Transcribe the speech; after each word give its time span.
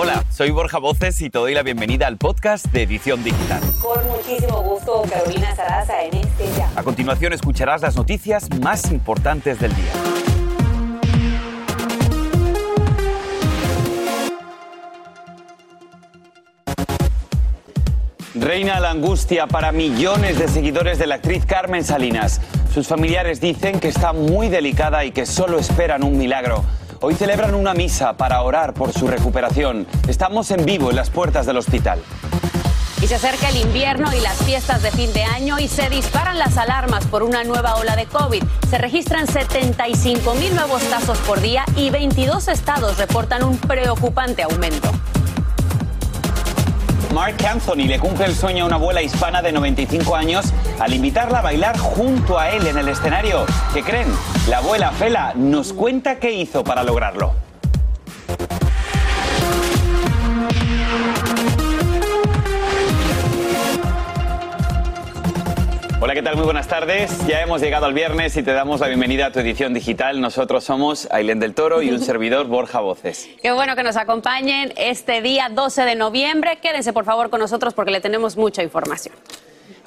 Hola, 0.00 0.24
soy 0.30 0.52
Borja 0.52 0.78
Voces 0.78 1.20
y 1.22 1.28
te 1.28 1.40
doy 1.40 1.54
la 1.54 1.64
bienvenida 1.64 2.06
al 2.06 2.18
podcast 2.18 2.66
de 2.66 2.84
Edición 2.84 3.24
Digital. 3.24 3.60
Con 3.82 4.06
muchísimo 4.06 4.62
gusto, 4.62 5.02
Carolina 5.10 5.56
Sarasa 5.56 6.04
en 6.04 6.18
este 6.18 6.46
ya. 6.56 6.70
A 6.76 6.84
continuación 6.84 7.32
escucharás 7.32 7.82
las 7.82 7.96
noticias 7.96 8.48
más 8.60 8.92
importantes 8.92 9.58
del 9.58 9.74
día. 9.74 9.92
Reina 18.36 18.78
la 18.78 18.90
angustia 18.90 19.48
para 19.48 19.72
millones 19.72 20.38
de 20.38 20.46
seguidores 20.46 21.00
de 21.00 21.08
la 21.08 21.16
actriz 21.16 21.44
Carmen 21.44 21.82
Salinas. 21.82 22.40
Sus 22.72 22.86
familiares 22.86 23.40
dicen 23.40 23.80
que 23.80 23.88
está 23.88 24.12
muy 24.12 24.48
delicada 24.48 25.04
y 25.04 25.10
que 25.10 25.26
solo 25.26 25.58
esperan 25.58 26.04
un 26.04 26.16
milagro. 26.16 26.62
Hoy 27.00 27.14
celebran 27.14 27.54
una 27.54 27.74
misa 27.74 28.14
para 28.14 28.42
orar 28.42 28.74
por 28.74 28.92
su 28.92 29.06
recuperación. 29.06 29.86
Estamos 30.08 30.50
en 30.50 30.64
vivo 30.64 30.90
en 30.90 30.96
las 30.96 31.10
puertas 31.10 31.46
del 31.46 31.56
hospital. 31.56 32.00
Y 33.00 33.06
se 33.06 33.14
acerca 33.14 33.50
el 33.50 33.58
invierno 33.58 34.12
y 34.12 34.20
las 34.20 34.36
fiestas 34.38 34.82
de 34.82 34.90
fin 34.90 35.12
de 35.12 35.22
año 35.22 35.60
y 35.60 35.68
se 35.68 35.88
disparan 35.90 36.40
las 36.40 36.56
alarmas 36.56 37.06
por 37.06 37.22
una 37.22 37.44
nueva 37.44 37.76
ola 37.76 37.94
de 37.94 38.06
COVID. 38.06 38.42
Se 38.68 38.78
registran 38.78 39.28
75 39.28 40.34
mil 40.34 40.52
nuevos 40.56 40.82
casos 40.84 41.18
por 41.18 41.40
día 41.40 41.64
y 41.76 41.90
22 41.90 42.48
estados 42.48 42.98
reportan 42.98 43.44
un 43.44 43.56
preocupante 43.58 44.42
aumento. 44.42 44.90
Mark 47.18 47.44
Anthony 47.44 47.88
le 47.88 47.98
cumple 47.98 48.26
el 48.26 48.34
sueño 48.36 48.62
a 48.62 48.66
una 48.68 48.76
abuela 48.76 49.02
hispana 49.02 49.42
de 49.42 49.50
95 49.50 50.14
años 50.14 50.52
al 50.78 50.94
invitarla 50.94 51.40
a 51.40 51.42
bailar 51.42 51.76
junto 51.76 52.38
a 52.38 52.50
él 52.50 52.64
en 52.68 52.78
el 52.78 52.86
escenario. 52.86 53.44
¿Qué 53.74 53.82
creen? 53.82 54.06
La 54.48 54.58
abuela 54.58 54.92
Fela 54.92 55.32
nos 55.34 55.72
cuenta 55.72 56.20
qué 56.20 56.30
hizo 56.30 56.62
para 56.62 56.84
lograrlo. 56.84 57.47
Hola, 66.08 66.14
¿qué 66.14 66.22
tal? 66.22 66.36
Muy 66.36 66.46
buenas 66.46 66.68
tardes. 66.68 67.26
Ya 67.26 67.42
hemos 67.42 67.60
llegado 67.60 67.84
al 67.84 67.92
viernes 67.92 68.34
y 68.38 68.42
te 68.42 68.54
damos 68.54 68.80
la 68.80 68.86
bienvenida 68.88 69.26
a 69.26 69.30
tu 69.30 69.40
edición 69.40 69.74
digital. 69.74 70.22
Nosotros 70.22 70.64
somos 70.64 71.06
Ailén 71.10 71.38
del 71.38 71.52
Toro 71.54 71.82
y 71.82 71.90
un 71.90 72.00
servidor 72.00 72.46
Borja 72.46 72.80
Voces. 72.80 73.28
Qué 73.42 73.52
bueno 73.52 73.76
que 73.76 73.82
nos 73.82 73.98
acompañen 73.98 74.72
este 74.78 75.20
día 75.20 75.50
12 75.50 75.82
de 75.82 75.96
noviembre. 75.96 76.60
Quédense 76.62 76.94
por 76.94 77.04
favor 77.04 77.28
con 77.28 77.40
nosotros 77.40 77.74
porque 77.74 77.90
le 77.90 78.00
tenemos 78.00 78.38
mucha 78.38 78.62
información. 78.62 79.14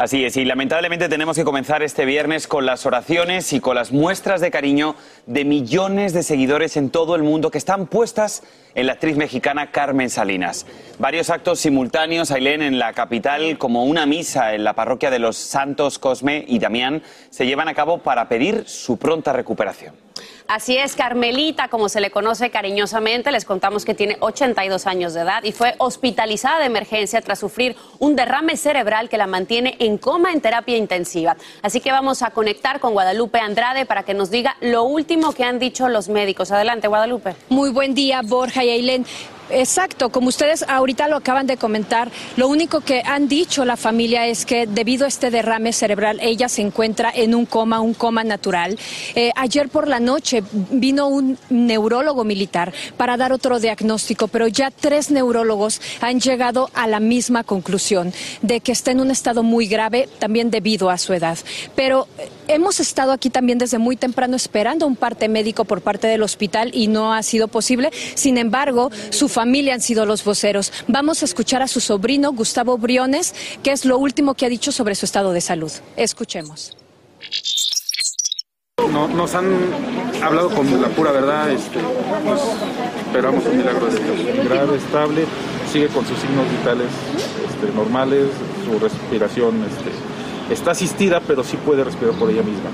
Así 0.01 0.25
es, 0.25 0.35
y 0.35 0.45
lamentablemente 0.45 1.09
tenemos 1.09 1.37
que 1.37 1.43
comenzar 1.43 1.83
este 1.83 2.05
viernes 2.05 2.47
con 2.47 2.65
las 2.65 2.87
oraciones 2.87 3.53
y 3.53 3.59
con 3.59 3.75
las 3.75 3.91
muestras 3.91 4.41
de 4.41 4.49
cariño 4.49 4.95
de 5.27 5.45
millones 5.45 6.11
de 6.13 6.23
seguidores 6.23 6.75
en 6.75 6.89
todo 6.89 7.15
el 7.15 7.21
mundo 7.21 7.51
que 7.51 7.59
están 7.59 7.85
puestas 7.85 8.41
en 8.73 8.87
la 8.87 8.93
actriz 8.93 9.15
mexicana 9.15 9.69
Carmen 9.69 10.09
Salinas. 10.09 10.65
Varios 10.97 11.29
actos 11.29 11.59
simultáneos, 11.59 12.31
Ailén, 12.31 12.63
en 12.63 12.79
la 12.79 12.93
capital, 12.93 13.59
como 13.59 13.85
una 13.85 14.07
misa 14.07 14.55
en 14.55 14.63
la 14.63 14.73
parroquia 14.73 15.11
de 15.11 15.19
los 15.19 15.37
Santos 15.37 15.99
Cosme 15.99 16.45
y 16.47 16.57
Damián, 16.57 17.03
se 17.29 17.45
llevan 17.45 17.67
a 17.67 17.75
cabo 17.75 17.99
para 17.99 18.27
pedir 18.27 18.63
su 18.65 18.97
pronta 18.97 19.33
recuperación. 19.33 19.93
Así 20.47 20.77
es, 20.77 20.95
Carmelita, 20.95 21.67
como 21.69 21.89
se 21.89 22.01
le 22.01 22.11
conoce 22.11 22.49
cariñosamente, 22.49 23.31
les 23.31 23.45
contamos 23.45 23.85
que 23.85 23.93
tiene 23.93 24.17
82 24.19 24.87
años 24.87 25.13
de 25.13 25.21
edad 25.21 25.43
y 25.43 25.51
fue 25.51 25.75
hospitalizada 25.77 26.59
de 26.59 26.65
emergencia 26.65 27.21
tras 27.21 27.39
sufrir 27.39 27.75
un 27.99 28.15
derrame 28.15 28.57
cerebral 28.57 29.09
que 29.09 29.17
la 29.17 29.27
mantiene 29.27 29.75
en 29.79 29.97
coma 29.97 30.31
en 30.31 30.41
terapia 30.41 30.77
intensiva. 30.77 31.37
Así 31.61 31.79
que 31.79 31.91
vamos 31.91 32.21
a 32.21 32.31
conectar 32.31 32.79
con 32.79 32.93
Guadalupe 32.93 33.39
Andrade 33.39 33.85
para 33.85 34.03
que 34.03 34.13
nos 34.13 34.31
diga 34.31 34.57
lo 34.61 34.83
último 34.83 35.33
que 35.33 35.43
han 35.43 35.59
dicho 35.59 35.87
los 35.89 36.09
médicos. 36.09 36.51
Adelante, 36.51 36.87
Guadalupe. 36.87 37.35
Muy 37.49 37.69
buen 37.69 37.93
día, 37.93 38.21
Borja 38.23 38.63
y 38.63 38.69
Ailén. 38.69 39.05
Exacto, 39.53 40.09
como 40.09 40.29
ustedes 40.29 40.63
ahorita 40.67 41.09
lo 41.09 41.17
acaban 41.17 41.45
de 41.45 41.57
comentar, 41.57 42.09
lo 42.37 42.47
único 42.47 42.79
que 42.79 43.03
han 43.05 43.27
dicho 43.27 43.65
la 43.65 43.75
familia 43.75 44.27
es 44.27 44.45
que 44.45 44.65
debido 44.65 45.03
a 45.03 45.09
este 45.09 45.29
derrame 45.29 45.73
cerebral 45.73 46.19
ella 46.21 46.47
se 46.47 46.61
encuentra 46.61 47.11
en 47.13 47.35
un 47.35 47.45
coma, 47.45 47.81
un 47.81 47.93
coma 47.93 48.23
natural. 48.23 48.79
Eh, 49.13 49.31
ayer 49.35 49.67
por 49.67 49.89
la 49.89 49.99
noche 49.99 50.30
vino 50.71 51.07
un 51.07 51.37
neurólogo 51.49 52.23
militar 52.23 52.73
para 52.97 53.17
dar 53.17 53.33
otro 53.33 53.59
diagnóstico, 53.59 54.27
pero 54.27 54.47
ya 54.47 54.71
tres 54.71 55.11
neurólogos 55.11 55.81
han 55.99 56.19
llegado 56.19 56.69
a 56.73 56.87
la 56.87 56.99
misma 56.99 57.43
conclusión 57.43 58.13
de 58.41 58.61
que 58.61 58.71
está 58.71 58.91
en 58.91 59.01
un 59.01 59.11
estado 59.11 59.43
muy 59.43 59.67
grave 59.67 60.07
también 60.19 60.51
debido 60.51 60.89
a 60.89 60.97
su 60.97 61.13
edad. 61.13 61.37
Pero 61.75 62.07
eh, 62.17 62.29
hemos 62.47 62.79
estado 62.79 63.11
aquí 63.11 63.29
también 63.29 63.57
desde 63.57 63.77
muy 63.77 63.95
temprano 63.95 64.35
esperando 64.35 64.87
un 64.87 64.95
parte 64.95 65.27
médico 65.29 65.65
por 65.65 65.81
parte 65.81 66.07
del 66.07 66.23
hospital 66.23 66.71
y 66.73 66.87
no 66.87 67.13
ha 67.13 67.23
sido 67.23 67.47
posible. 67.47 67.91
Sin 68.15 68.37
embargo, 68.37 68.91
su 69.09 69.27
familia 69.27 69.73
han 69.73 69.81
sido 69.81 70.05
los 70.05 70.23
voceros. 70.23 70.71
Vamos 70.87 71.21
a 71.21 71.25
escuchar 71.25 71.61
a 71.61 71.67
su 71.67 71.79
sobrino, 71.79 72.31
Gustavo 72.33 72.77
Briones, 72.77 73.33
que 73.63 73.71
es 73.71 73.85
lo 73.85 73.97
último 73.97 74.33
que 74.33 74.45
ha 74.45 74.49
dicho 74.49 74.71
sobre 74.71 74.95
su 74.95 75.05
estado 75.05 75.33
de 75.33 75.41
salud. 75.41 75.71
Escuchemos. 75.95 76.75
No, 78.89 79.07
nos 79.07 79.35
han 79.35 79.45
hablado 80.23 80.49
con 80.49 80.81
la 80.81 80.89
pura 80.89 81.11
verdad, 81.11 81.49
este, 81.51 81.79
pues, 82.25 82.41
esperamos 83.05 83.45
un 83.45 83.57
milagro 83.57 83.87
de 83.87 83.99
Dios. 83.99 84.45
Grave, 84.45 84.77
estable, 84.77 85.25
sigue 85.71 85.87
con 85.87 86.05
sus 86.05 86.17
signos 86.19 86.49
vitales 86.49 86.87
este, 87.49 87.75
normales, 87.75 88.27
su 88.65 88.79
respiración 88.79 89.63
este, 89.63 90.53
está 90.53 90.71
asistida, 90.71 91.21
pero 91.25 91.43
sí 91.43 91.57
puede 91.57 91.83
respirar 91.83 92.13
por 92.15 92.29
ella 92.29 92.43
misma. 92.43 92.69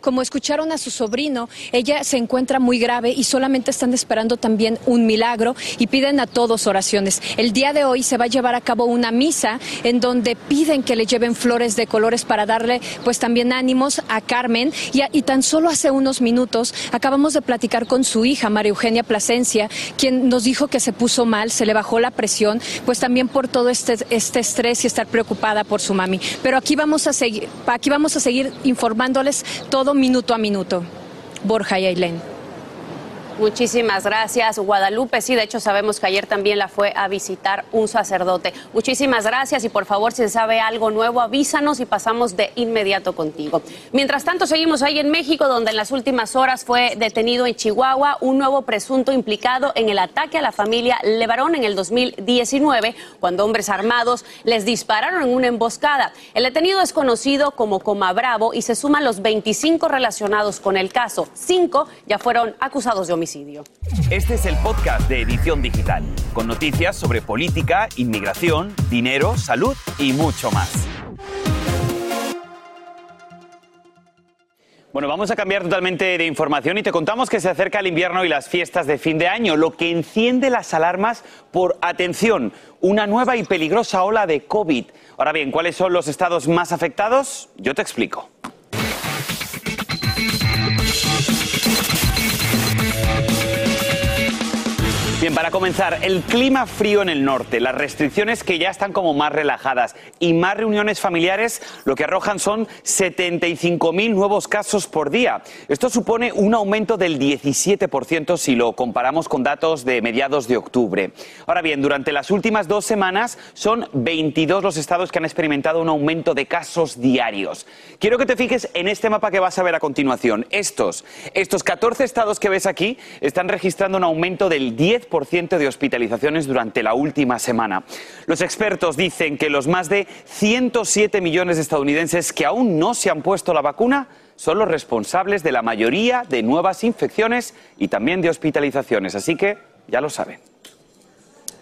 Como 0.00 0.22
escucharon 0.22 0.72
a 0.72 0.78
su 0.78 0.90
sobrino, 0.90 1.48
ella 1.72 2.04
se 2.04 2.16
encuentra 2.16 2.58
muy 2.58 2.78
grave 2.78 3.10
y 3.10 3.24
solamente 3.24 3.70
están 3.70 3.92
esperando 3.92 4.36
también 4.36 4.78
un 4.86 5.06
milagro 5.06 5.54
y 5.78 5.88
piden 5.88 6.20
a 6.20 6.26
todos 6.26 6.66
oraciones. 6.66 7.20
El 7.36 7.52
día 7.52 7.72
de 7.72 7.84
hoy 7.84 8.02
se 8.02 8.16
va 8.16 8.24
a 8.24 8.28
llevar 8.28 8.54
a 8.54 8.60
cabo 8.60 8.84
una 8.84 9.10
misa 9.10 9.60
en 9.84 10.00
donde 10.00 10.36
piden 10.36 10.82
que 10.82 10.96
le 10.96 11.06
lleven 11.06 11.34
flores 11.34 11.76
de 11.76 11.86
colores 11.86 12.24
para 12.24 12.46
darle 12.46 12.80
pues 13.04 13.18
también 13.18 13.52
ánimos 13.52 14.02
a 14.08 14.20
Carmen 14.20 14.72
y, 14.92 15.02
y 15.12 15.22
tan 15.22 15.42
solo 15.42 15.68
hace 15.68 15.90
unos 15.90 16.20
minutos 16.20 16.74
acabamos 16.92 17.34
de 17.34 17.42
platicar 17.42 17.86
con 17.86 18.04
su 18.04 18.24
hija 18.24 18.50
María 18.50 18.70
Eugenia 18.70 19.02
Plasencia, 19.02 19.68
quien 19.98 20.28
nos 20.28 20.44
dijo 20.44 20.68
que 20.68 20.80
se 20.80 20.92
puso 20.92 21.26
mal, 21.26 21.50
se 21.50 21.66
le 21.66 21.74
bajó 21.74 22.00
la 22.00 22.10
presión, 22.10 22.60
pues 22.86 23.00
también 23.00 23.28
por 23.28 23.48
todo 23.48 23.68
este, 23.68 23.98
este 24.10 24.40
estrés 24.40 24.84
y 24.84 24.86
estar 24.86 25.06
preocupada 25.06 25.64
por 25.64 25.80
su 25.80 25.94
mami. 25.94 26.20
Pero 26.42 26.56
aquí 26.56 26.76
vamos 26.76 27.06
a 27.06 27.12
seguir, 27.12 27.48
aquí 27.66 27.90
vamos 27.90 28.16
a 28.16 28.20
seguir 28.20 28.52
informándoles 28.64 29.44
todo 29.70 29.89
minuto 29.94 30.34
a 30.34 30.38
minuto. 30.38 30.82
Borja 31.44 31.78
y 31.78 31.86
Ailén. 31.86 32.29
Muchísimas 33.40 34.04
gracias, 34.04 34.58
Guadalupe. 34.58 35.22
Sí, 35.22 35.34
de 35.34 35.44
hecho 35.44 35.60
sabemos 35.60 35.98
que 35.98 36.04
ayer 36.04 36.26
también 36.26 36.58
la 36.58 36.68
fue 36.68 36.92
a 36.94 37.08
visitar 37.08 37.64
un 37.72 37.88
sacerdote. 37.88 38.52
Muchísimas 38.74 39.24
gracias 39.24 39.64
y 39.64 39.70
por 39.70 39.86
favor, 39.86 40.12
si 40.12 40.24
se 40.24 40.28
sabe 40.28 40.60
algo 40.60 40.90
nuevo, 40.90 41.22
avísanos 41.22 41.80
y 41.80 41.86
pasamos 41.86 42.36
de 42.36 42.52
inmediato 42.56 43.14
contigo. 43.14 43.62
Mientras 43.92 44.24
tanto, 44.24 44.46
seguimos 44.46 44.82
ahí 44.82 44.98
en 44.98 45.08
México, 45.10 45.48
donde 45.48 45.70
en 45.70 45.78
las 45.78 45.90
últimas 45.90 46.36
horas 46.36 46.66
fue 46.66 46.96
detenido 46.98 47.46
en 47.46 47.54
Chihuahua 47.54 48.18
un 48.20 48.36
nuevo 48.36 48.60
presunto 48.60 49.10
implicado 49.10 49.72
en 49.74 49.88
el 49.88 49.98
ataque 49.98 50.36
a 50.36 50.42
la 50.42 50.52
familia 50.52 50.98
Levarón 51.02 51.54
en 51.54 51.64
el 51.64 51.74
2019, 51.74 52.94
cuando 53.20 53.46
hombres 53.46 53.70
armados 53.70 54.26
les 54.44 54.66
dispararon 54.66 55.22
en 55.22 55.34
una 55.34 55.46
emboscada. 55.46 56.12
El 56.34 56.42
detenido 56.42 56.82
es 56.82 56.92
conocido 56.92 57.52
como 57.52 57.80
Coma 57.80 58.12
Bravo 58.12 58.52
y 58.52 58.60
se 58.60 58.74
suman 58.74 59.02
los 59.02 59.22
25 59.22 59.88
relacionados 59.88 60.60
con 60.60 60.76
el 60.76 60.92
caso. 60.92 61.26
Cinco 61.32 61.88
ya 62.06 62.18
fueron 62.18 62.54
acusados 62.60 63.06
de 63.06 63.14
homicidio. 63.14 63.29
Este 64.10 64.34
es 64.34 64.44
el 64.44 64.56
podcast 64.56 65.08
de 65.08 65.20
Edición 65.20 65.62
Digital, 65.62 66.02
con 66.32 66.48
noticias 66.48 66.96
sobre 66.96 67.22
política, 67.22 67.88
inmigración, 67.94 68.74
dinero, 68.90 69.36
salud 69.36 69.76
y 69.98 70.12
mucho 70.12 70.50
más. 70.50 70.88
Bueno, 74.92 75.06
vamos 75.06 75.30
a 75.30 75.36
cambiar 75.36 75.62
totalmente 75.62 76.18
de 76.18 76.26
información 76.26 76.78
y 76.78 76.82
te 76.82 76.90
contamos 76.90 77.30
que 77.30 77.38
se 77.38 77.48
acerca 77.48 77.78
el 77.78 77.86
invierno 77.86 78.24
y 78.24 78.28
las 78.28 78.48
fiestas 78.48 78.88
de 78.88 78.98
fin 78.98 79.16
de 79.16 79.28
año, 79.28 79.56
lo 79.56 79.76
que 79.76 79.92
enciende 79.92 80.50
las 80.50 80.74
alarmas 80.74 81.22
por, 81.52 81.78
atención, 81.82 82.52
una 82.80 83.06
nueva 83.06 83.36
y 83.36 83.44
peligrosa 83.44 84.02
ola 84.02 84.26
de 84.26 84.44
COVID. 84.44 84.86
Ahora 85.18 85.30
bien, 85.30 85.52
¿cuáles 85.52 85.76
son 85.76 85.92
los 85.92 86.08
estados 86.08 86.48
más 86.48 86.72
afectados? 86.72 87.48
Yo 87.56 87.76
te 87.76 87.82
explico. 87.82 88.28
Bien, 95.20 95.34
para 95.34 95.50
comenzar, 95.50 95.98
el 96.00 96.22
clima 96.22 96.64
frío 96.64 97.02
en 97.02 97.10
el 97.10 97.26
norte, 97.26 97.60
las 97.60 97.74
restricciones 97.74 98.42
que 98.42 98.58
ya 98.58 98.70
están 98.70 98.94
como 98.94 99.12
más 99.12 99.30
relajadas 99.30 99.94
y 100.18 100.32
más 100.32 100.56
reuniones 100.56 100.98
familiares, 100.98 101.60
lo 101.84 101.94
que 101.94 102.04
arrojan 102.04 102.38
son 102.38 102.66
75.000 102.84 104.14
nuevos 104.14 104.48
casos 104.48 104.86
por 104.86 105.10
día. 105.10 105.42
Esto 105.68 105.90
supone 105.90 106.32
un 106.32 106.54
aumento 106.54 106.96
del 106.96 107.18
17% 107.18 108.38
si 108.38 108.54
lo 108.54 108.72
comparamos 108.72 109.28
con 109.28 109.42
datos 109.42 109.84
de 109.84 110.00
mediados 110.00 110.48
de 110.48 110.56
octubre. 110.56 111.12
Ahora 111.46 111.60
bien, 111.60 111.82
durante 111.82 112.12
las 112.12 112.30
últimas 112.30 112.66
dos 112.66 112.86
semanas 112.86 113.36
son 113.52 113.90
22 113.92 114.62
los 114.62 114.78
estados 114.78 115.12
que 115.12 115.18
han 115.18 115.26
experimentado 115.26 115.82
un 115.82 115.90
aumento 115.90 116.32
de 116.32 116.46
casos 116.46 116.98
diarios. 116.98 117.66
Quiero 117.98 118.16
que 118.16 118.24
te 118.24 118.36
fijes 118.36 118.70
en 118.72 118.88
este 118.88 119.10
mapa 119.10 119.30
que 119.30 119.38
vas 119.38 119.58
a 119.58 119.62
ver 119.62 119.74
a 119.74 119.80
continuación. 119.80 120.46
Estos, 120.48 121.04
estos 121.34 121.62
14 121.62 122.04
estados 122.04 122.40
que 122.40 122.48
ves 122.48 122.64
aquí 122.64 122.96
están 123.20 123.50
registrando 123.50 123.98
un 123.98 124.04
aumento 124.04 124.48
del 124.48 124.74
10% 124.78 125.09
10% 125.10 125.58
de 125.58 125.68
hospitalizaciones 125.68 126.46
durante 126.46 126.82
la 126.82 126.94
última 126.94 127.38
semana. 127.38 127.84
Los 128.26 128.40
expertos 128.40 128.96
dicen 128.96 129.36
que 129.36 129.50
los 129.50 129.66
más 129.66 129.88
de 129.88 130.06
107 130.24 131.20
millones 131.20 131.56
de 131.56 131.62
estadounidenses 131.62 132.32
que 132.32 132.46
aún 132.46 132.78
no 132.78 132.94
se 132.94 133.10
han 133.10 133.22
puesto 133.22 133.52
la 133.52 133.62
vacuna 133.62 134.08
son 134.36 134.58
los 134.58 134.68
responsables 134.68 135.42
de 135.42 135.52
la 135.52 135.62
mayoría 135.62 136.24
de 136.28 136.42
nuevas 136.42 136.82
infecciones 136.84 137.54
y 137.76 137.88
también 137.88 138.22
de 138.22 138.30
hospitalizaciones. 138.30 139.14
Así 139.14 139.36
que 139.36 139.58
ya 139.88 140.00
lo 140.00 140.08
saben. 140.08 140.49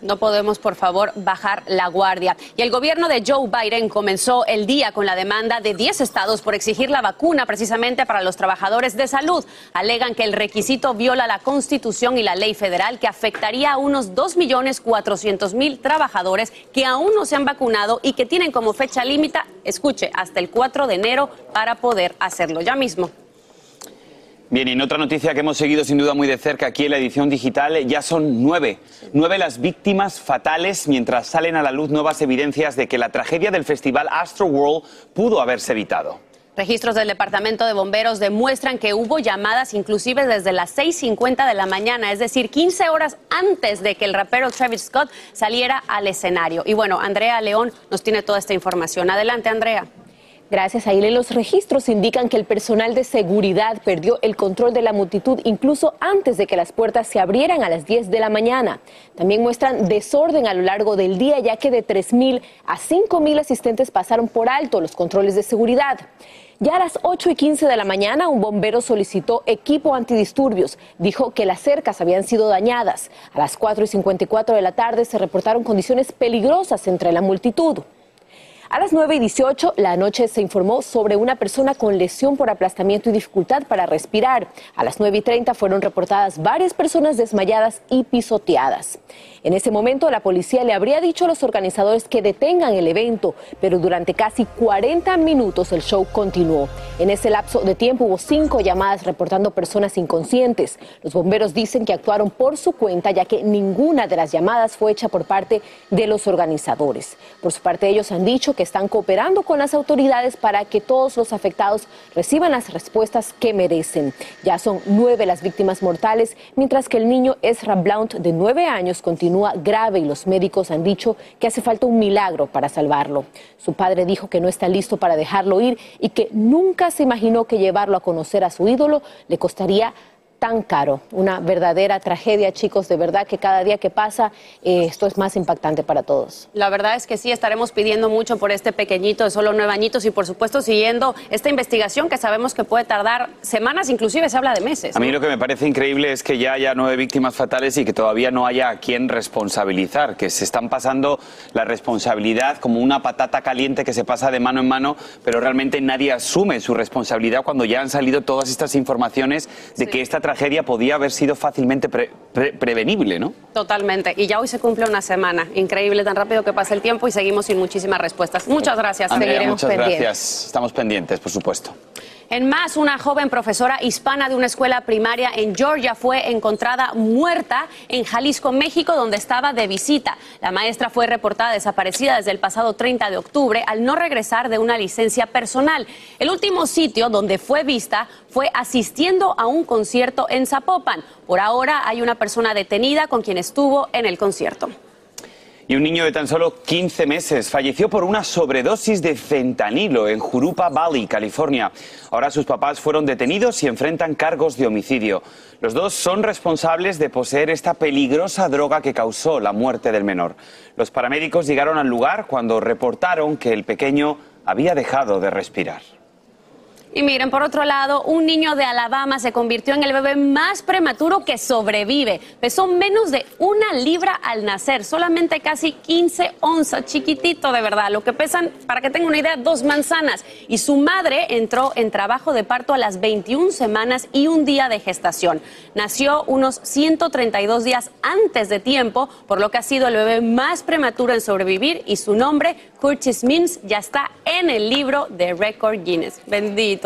No 0.01 0.17
podemos, 0.17 0.59
por 0.59 0.75
favor, 0.75 1.13
bajar 1.17 1.63
la 1.67 1.89
guardia. 1.89 2.37
Y 2.57 2.63
el 2.63 2.71
gobierno 2.71 3.09
de 3.09 3.23
Joe 3.27 3.49
Biden 3.49 3.89
comenzó 3.89 4.47
el 4.47 4.67
día 4.67 4.93
con 4.93 5.07
la 5.07 5.17
demanda 5.17 5.61
de 5.61 5.75
10 5.75 6.01
estados 6.01 6.41
por 6.41 6.55
exigir 6.55 6.91
la 6.91 7.03
vacuna 7.03 7.47
precisamente 7.47 8.07
para 8.07 8.23
los 8.23 8.37
trabajadores 8.37 8.97
de 8.97 9.09
salud. 9.09 9.45
Alegan 9.73 10.15
que 10.15 10.25
el 10.25 10.33
requisito 10.33 10.95
viola 10.95 11.27
la 11.27 11.41
Constitución 11.41 12.19
y 12.19 12.23
la 12.23 12.37
ley 12.37 12.55
federal 12.55 12.99
que 12.99 13.07
afectaría 13.09 13.73
a 13.73 13.77
unos 13.79 14.15
2.400.000 14.15 15.81
trabajadores 15.81 16.53
que 16.73 16.85
aún 16.85 17.13
no 17.15 17.27
se 17.27 17.37
han 17.37 17.45
vacunado 17.45 18.01
y 18.03 18.13
que 18.13 18.27
tienen 18.27 18.53
como 18.53 18.73
fecha 18.73 19.05
límite, 19.05 19.41
escuche, 19.65 20.11
hasta 20.15 20.41
el 20.41 20.51
4 20.51 20.87
de 20.87 20.95
enero 20.95 21.31
para 21.53 21.77
poder 21.77 22.15
hacerlo 22.21 22.61
ya 22.61 22.75
mismo. 22.75 23.11
Bien, 24.51 24.67
y 24.67 24.73
en 24.73 24.81
otra 24.81 24.97
noticia 24.97 25.35
que 25.35 25.41
hemos 25.41 25.59
seguido 25.59 25.85
sin 25.85 25.99
duda 25.99 26.15
muy 26.15 26.27
de 26.27 26.39
cerca 26.39 26.69
aquí 26.69 26.87
en 26.87 26.93
la 26.93 26.97
edición 26.97 27.29
digital, 27.29 27.87
ya 27.87 28.01
son 28.01 28.43
nueve, 28.43 28.79
nueve 29.13 29.37
las 29.37 29.61
víctimas 29.61 30.21
fatales 30.21 30.89
mientras 30.89 31.27
salen 31.27 31.55
a 31.55 31.63
la 31.63 31.71
luz 31.71 31.91
nuevas 31.91 32.23
evidencias 32.23 32.75
de 32.75 32.89
que 32.89 32.97
la 32.97 33.11
tragedia 33.11 33.51
del 33.51 33.65
festival 33.65 34.09
Astro 34.11 34.47
World 34.47 34.89
pudo 35.13 35.43
haberse 35.43 35.73
evitado. 35.73 36.21
Registros 36.57 36.95
del 36.95 37.09
Departamento 37.09 37.67
de 37.67 37.75
Bomberos 37.75 38.21
demuestran 38.21 38.79
que 38.79 38.95
hubo 38.95 39.19
llamadas 39.19 39.75
inclusive 39.75 40.27
desde 40.27 40.53
las 40.53 40.79
6.50 40.79 41.47
de 41.47 41.53
la 41.53 41.67
mañana, 41.67 42.11
es 42.11 42.19
decir, 42.19 42.49
15 42.49 42.89
horas 42.89 43.19
antes 43.29 43.83
de 43.83 43.97
que 43.97 44.07
el 44.07 44.15
rapero 44.15 44.51
Travis 44.51 44.85
Scott 44.85 45.11
saliera 45.35 45.85
al 45.89 46.07
escenario. 46.07 46.63
Y 46.65 46.73
bueno, 46.73 46.99
Andrea 47.01 47.39
León 47.43 47.71
nos 47.91 48.03
tiene 48.03 48.23
toda 48.23 48.39
esta 48.39 48.55
información. 48.55 49.11
Adelante, 49.11 49.51
Andrea. 49.51 49.87
Gracias 50.51 50.87
a 50.87 50.95
los 50.95 51.33
registros 51.33 51.91
indican 51.91 52.31
que 52.31 52.39
el 52.39 52.47
personal 52.47 52.95
de 52.95 53.05
seguridad 53.05 53.83
perdió 53.85 54.19
el 54.23 54.35
control 54.35 54.73
de 54.73 54.81
la 54.81 54.95
multitud 54.95 55.41
incluso 55.45 55.93
antes 56.01 56.39
de 56.39 56.47
que 56.47 56.57
las 56.57 56.73
puertas 56.73 57.07
se 57.07 57.21
abrieran 57.21 57.63
a 57.63 57.69
las 57.69 57.85
10 57.85 58.11
de 58.11 58.19
la 58.19 58.31
mañana. 58.31 58.81
También 59.15 59.43
muestran 59.43 59.89
desorden 59.89 60.47
a 60.47 60.55
lo 60.55 60.63
largo 60.63 60.97
del 60.97 61.19
día, 61.19 61.39
ya 61.39 61.59
que 61.59 61.71
de 61.71 61.87
3.000 61.87 62.41
a 62.65 62.79
5.000 62.79 63.41
asistentes 63.41 63.91
pasaron 63.91 64.27
por 64.27 64.49
alto 64.49 64.81
los 64.81 64.97
controles 64.97 65.35
de 65.35 65.43
seguridad. 65.43 65.99
Ya 66.61 66.77
a 66.77 66.79
las 66.79 66.99
8 67.03 67.29
y 67.29 67.35
15 67.35 67.67
de 67.67 67.77
la 67.77 67.85
mañana, 67.85 68.29
un 68.29 68.41
bombero 68.41 68.81
solicitó 68.81 69.43
equipo 69.45 69.95
antidisturbios. 69.95 70.79
Dijo 70.97 71.33
que 71.33 71.45
las 71.45 71.61
cercas 71.61 72.01
habían 72.01 72.25
sido 72.25 72.49
dañadas. 72.49 73.11
A 73.35 73.39
las 73.39 73.59
4 73.59 73.85
y 73.85 73.87
54 73.87 74.57
de 74.57 74.63
la 74.63 74.73
tarde 74.73 75.05
se 75.05 75.19
reportaron 75.19 75.63
condiciones 75.63 76.11
peligrosas 76.13 76.89
entre 76.89 77.13
la 77.13 77.21
multitud. 77.21 77.81
A 78.71 78.79
las 78.79 78.93
9 78.93 79.15
y 79.15 79.19
18 79.19 79.73
la 79.79 79.97
noche 79.97 80.29
se 80.29 80.43
informó 80.43 80.83
sobre 80.83 81.17
una 81.17 81.37
persona 81.37 81.75
con 81.75 81.97
lesión 81.97 82.37
por 82.37 82.51
aplastamiento 82.51 83.09
y 83.09 83.15
dificultad 83.15 83.63
para 83.63 83.87
respirar. 83.87 84.49
A 84.77 84.85
las 84.85 85.01
9 85.01 85.17
y 85.17 85.23
30 85.23 85.55
fueron 85.55 85.81
reportadas 85.81 86.43
varias 86.43 86.75
personas 86.75 87.17
desmayadas 87.17 87.81
y 87.89 88.05
pisoteadas. 88.05 88.99
En 89.45 89.53
ese 89.53 89.71
momento 89.71 90.11
la 90.11 90.21
policía 90.21 90.65
le 90.65 90.73
habría 90.73 91.01
dicho 91.01 91.25
a 91.25 91.29
los 91.29 91.43
organizadores 91.43 92.09
que 92.09 92.23
detengan 92.23 92.75
el 92.75 92.89
evento, 92.89 93.35
pero 93.61 93.79
durante 93.79 94.15
casi 94.15 94.45
40 94.45 95.17
minutos 95.19 95.73
el 95.73 95.83
show 95.83 96.07
continuó. 96.11 96.69
En 96.99 97.11
ese 97.11 97.31
lapso 97.31 97.61
de 97.61 97.75
tiempo 97.77 98.05
hubo 98.05 98.19
cinco 98.19 98.61
llamadas 98.61 99.05
reportando 99.05 99.53
personas 99.53 99.97
inconscientes. 99.97 100.79
Los 101.03 101.13
bomberos 101.13 101.55
dicen 101.55 101.85
que 101.85 101.93
actuaron 101.93 102.31
por 102.31 102.57
su 102.57 102.73
cuenta 102.73 103.13
ya 103.13 103.25
que 103.25 103.45
ninguna 103.45 104.09
de 104.09 104.17
las 104.17 104.33
llamadas 104.33 104.77
fue 104.77 104.93
hecha 104.93 105.09
por 105.09 105.25
parte 105.25 105.63
de 105.91 106.07
los 106.09 106.27
organizadores. 106.27 107.17
Por 107.41 107.53
su 107.53 107.61
parte 107.61 107.89
ellos 107.89 108.11
han 108.11 108.25
dicho 108.25 108.55
que 108.55 108.65
están 108.65 108.89
cooperando 108.89 109.43
con 109.43 109.59
las 109.61 109.75
autoridades 109.75 110.37
para 110.37 110.65
que 110.65 110.81
todos 110.81 111.17
los 111.17 111.33
afectados 111.33 111.87
reciban 112.15 112.51
las 112.51 112.73
respuestas 112.73 113.33
que 113.39 113.55
merecen. 113.55 114.13
Ya 114.43 114.59
son 114.59 114.81
nueve 114.87 115.27
las 115.27 115.43
víctimas 115.43 115.83
mortales, 115.83 116.37
mientras 116.57 116.89
que 116.89 116.97
el 116.97 117.09
niño 117.09 117.37
Ezra 117.43 117.77
Blount 117.77 118.15
de 118.15 118.33
nueve 118.33 118.67
años 118.67 119.01
continúa 119.03 119.29
grave 119.57 119.99
y 119.99 120.05
los 120.05 120.27
médicos 120.27 120.71
han 120.71 120.85
dicho 120.85 121.17
que 121.39 121.47
hace 121.47 121.61
falta 121.61 121.87
un 121.87 121.99
milagro 121.99 122.47
para 122.47 122.69
salvarlo. 122.69 123.25
Su 123.57 123.73
padre 123.73 124.05
dijo 124.05 124.29
que 124.29 124.41
no 124.41 124.49
está 124.49 124.69
listo 124.69 124.97
para 124.97 125.17
dejarlo 125.17 125.61
ir 125.61 125.79
y 125.99 126.11
que 126.11 126.29
nunca 126.33 126.91
se 126.91 127.03
imaginó 127.03 127.45
que 127.45 127.59
llevarlo 127.59 127.97
a 127.97 128.01
conocer 128.01 128.45
a 128.45 128.51
su 128.51 128.69
ídolo 128.69 129.03
le 129.29 129.39
costaría 129.39 129.95
tan 130.39 130.63
caro. 130.63 131.01
Una 131.11 131.41
verdadera 131.41 132.01
tragedia, 132.01 132.53
chicos, 132.53 132.89
de 132.89 132.97
verdad 132.97 133.27
que 133.27 133.39
cada 133.39 133.65
día 133.65 133.79
que 133.79 133.91
pasa 133.91 134.33
eh, 134.63 134.85
esto 134.85 135.07
es 135.07 135.19
más 135.19 135.37
impactante 135.37 135.83
para 135.83 136.03
todos. 136.03 136.49
La 136.53 136.71
verdad 136.71 136.95
es 136.95 137.07
que 137.07 137.17
sí, 137.17 137.33
estaremos 137.33 137.73
pidiendo 137.73 138.09
mucho 138.09 138.39
por 138.39 138.53
este 138.53 138.73
pequeñito 138.73 139.25
de 139.25 139.31
solo 139.31 139.53
nueve 139.53 139.73
añitos 139.73 140.05
y 140.05 140.11
por 140.11 140.27
supuesto 140.27 140.63
siguiendo 140.63 141.15
esta 141.31 141.49
investigación 141.49 142.09
que 142.09 142.17
sabemos 142.17 142.55
que 142.55 142.65
puede 142.65 142.85
tardar 142.85 143.31
semanas, 143.41 143.91
inclusive 143.91 144.29
se 144.29 144.37
habla 144.37 144.55
de 144.55 144.61
meses. 144.61 144.97
A 144.97 145.01
mí 145.01 145.11
lo 145.11 145.21
que 145.21 145.29
me 145.29 145.39
parece 145.39 145.67
increíble 145.67 146.13
es 146.13 146.23
que 146.23 146.39
ya 146.39 146.53
haya 146.53 146.75
nueve 146.75 146.97
víctimas 146.97 147.35
fatales 147.35 147.77
y 147.77 147.85
que 147.85 147.93
todavía 147.93 148.31
no 148.31 148.47
haya 148.47 148.71
a 148.71 148.81
quien 148.81 149.09
responsabilizar, 149.09 150.17
que 150.17 150.31
se 150.31 150.45
están 150.45 150.69
pasando 150.69 151.19
la 151.53 151.65
responsabilidad 151.65 152.59
como 152.59 152.81
una 152.81 153.03
patata 153.03 153.43
caliente 153.43 153.85
que 153.85 153.93
se 153.93 154.05
pasa 154.05 154.31
de 154.31 154.41
mano 154.41 154.61
en 154.61 154.69
mano, 154.69 154.97
pero 155.25 155.41
realmente 155.41 155.81
nadie 155.81 156.13
asume 156.13 156.61
su 156.61 156.75
responsabilidad 156.75 157.43
cuando 157.43 157.65
ya 157.65 157.81
han 157.81 157.91
salido 157.91 158.23
todas 158.23 158.51
estas 158.51 158.75
informaciones 158.75 159.49
de 159.77 159.89
que 159.89 160.01
esta 160.01 160.21
tragedia 160.29 160.63
podía 160.63 160.97
haber 160.97 161.11
sido 161.11 161.35
fácilmente 161.35 161.89
prevenible, 161.89 163.19
¿no? 163.19 163.33
Totalmente. 163.55 164.13
Y 164.15 164.27
ya 164.27 164.41
hoy 164.41 164.47
se 164.47 164.59
cumple 164.59 164.85
una 164.85 165.01
semana. 165.01 165.49
Increíble, 165.55 166.05
tan 166.05 166.17
rápido 166.17 166.43
que 166.43 166.53
pasa 166.53 166.75
el 166.75 166.83
tiempo 166.83 167.09
y 167.09 167.13
seguimos 167.13 167.47
sin 167.47 167.59
muchísimas 167.59 167.99
respuestas. 167.99 168.47
Muchas 168.47 168.77
gracias. 168.77 169.11
Seguiremos 169.11 169.63
muchas 169.63 169.71
gracias. 169.71 170.47
Estamos 170.47 170.73
pendientes, 170.75 171.19
por 171.19 171.33
supuesto. 171.33 171.73
En 172.31 172.47
más, 172.47 172.77
una 172.77 172.99
joven 172.99 173.31
profesora 173.31 173.79
hispana 173.81 174.29
de 174.29 174.35
una 174.35 174.45
escuela 174.45 174.83
primaria 174.83 175.31
en 175.35 175.55
Georgia 175.55 175.95
fue 175.95 176.31
encontrada 176.31 176.93
muerta 176.93 177.69
en 177.89 178.05
Jalisco, 178.05 178.53
México, 178.53 178.95
donde 178.95 179.17
estaba 179.17 179.55
de 179.55 179.67
visita. 179.67 180.19
La 180.43 180.51
maestra 180.51 180.91
fue 180.91 181.07
reportada 181.07 181.55
desaparecida 181.55 182.19
desde 182.19 182.33
el 182.33 182.39
pasado 182.39 182.75
30 182.75 183.09
de 183.09 183.17
octubre 183.17 183.65
al 183.67 183.83
no 183.83 183.97
regresar 183.97 184.51
de 184.51 184.59
una 184.59 184.77
licencia 184.77 185.25
personal. 185.25 185.87
El 186.19 186.29
último 186.29 186.67
sitio 186.67 187.09
donde 187.09 187.39
fue 187.39 187.65
vista 187.65 188.09
fue 188.29 188.51
asistiendo 188.53 189.35
a 189.39 189.47
un 189.47 189.65
concierto 189.65 190.27
en 190.29 190.47
Zapopan. 190.47 191.03
Por 191.27 191.41
ahora 191.41 191.89
hay 191.89 192.03
una 192.03 192.17
persona 192.17 192.53
detenida 192.53 193.07
con 193.07 193.23
quien 193.23 193.39
estuvo 193.39 193.89
en 193.95 194.05
el 194.05 194.19
concierto. 194.19 194.69
Y 195.71 195.77
un 195.77 195.83
niño 195.83 196.05
de 196.05 196.13
tan 196.13 196.27
solo 196.27 196.63
15 196.63 197.07
meses 197.07 197.51
falleció 197.51 197.91
por 197.91 198.03
una 198.03 198.25
sobredosis 198.25 199.03
de 199.03 199.15
fentanilo 199.15 200.09
en 200.09 200.19
Jurupa 200.19 200.71
Valley, 200.71 201.07
California. 201.07 201.71
Ahora 202.11 202.31
sus 202.31 202.47
papás 202.47 202.81
fueron 202.81 203.05
detenidos 203.05 203.63
y 203.63 203.67
enfrentan 203.67 204.15
cargos 204.15 204.57
de 204.57 204.67
homicidio. 204.67 205.23
Los 205.61 205.75
dos 205.75 205.93
son 205.93 206.23
responsables 206.23 206.99
de 206.99 207.11
poseer 207.11 207.51
esta 207.51 207.75
peligrosa 207.75 208.49
droga 208.49 208.81
que 208.81 208.95
causó 208.95 209.41
la 209.41 209.53
muerte 209.53 209.93
del 209.93 210.05
menor. 210.05 210.37
Los 210.75 210.91
paramédicos 210.91 211.47
llegaron 211.47 211.77
al 211.77 211.87
lugar 211.87 212.29
cuando 212.29 212.61
reportaron 212.61 213.37
que 213.37 213.53
el 213.53 213.65
pequeño 213.65 214.17
había 214.47 214.75
dejado 214.75 215.21
de 215.21 215.29
respirar. 215.29 215.83
Y 216.95 217.03
miren, 217.03 217.31
por 217.31 217.43
otro 217.43 217.65
lado, 217.65 218.03
un 218.03 218.25
niño 218.25 218.55
de 218.55 218.65
Alabama 218.65 219.19
se 219.19 219.31
convirtió 219.31 219.75
en 219.75 219.83
el 219.83 219.93
bebé 219.93 220.17
más 220.17 220.63
prematuro 220.63 221.25
que 221.25 221.37
sobrevive. 221.37 222.21
Pesó 222.41 222.67
menos 222.67 223.11
de 223.11 223.27
una 223.39 223.75
libra 223.75 224.15
al 224.15 224.45
nacer, 224.45 224.85
solamente 224.85 225.41
casi 225.41 225.73
15 225.73 226.33
onzas, 226.41 226.87
chiquitito 226.87 227.53
de 227.53 227.61
verdad, 227.61 227.91
lo 227.91 228.03
que 228.03 228.15
pesan, 228.15 228.51
para 228.67 228.81
que 228.81 228.89
tengan 228.89 229.09
una 229.09 229.19
idea, 229.19 229.37
dos 229.37 229.65
manzanas. 229.65 230.25
Y 230.49 230.59
su 230.59 230.77
madre 230.77 231.27
entró 231.37 231.73
en 231.77 231.91
trabajo 231.91 232.33
de 232.33 232.45
parto 232.45 232.73
a 232.73 232.79
las 232.79 233.01
21 233.01 233.51
semanas 233.51 234.09
y 234.13 234.27
un 234.27 234.47
día 234.47 234.71
de 234.71 234.81
gestación. 234.81 235.43
Nació 235.75 236.25
unos 236.25 236.59
132 236.63 237.65
días 237.65 237.91
antes 238.03 238.49
de 238.49 238.61
tiempo, 238.61 239.11
por 239.27 239.41
lo 239.41 239.51
que 239.51 239.59
ha 239.59 239.63
sido 239.63 239.89
el 239.89 239.95
bebé 239.95 240.23
más 240.23 240.63
prematuro 240.63 241.13
en 241.13 241.21
sobrevivir 241.21 241.83
y 241.87 241.97
su 241.97 242.15
nombre, 242.15 242.57
Curtis 242.81 243.25
Mims, 243.25 243.61
ya 243.63 243.79
está 243.79 244.11
en 244.25 244.49
el 244.49 244.71
libro 244.71 245.07
de 245.11 245.35
Record 245.35 245.85
Guinness. 245.85 246.21
Bendito 246.27 246.78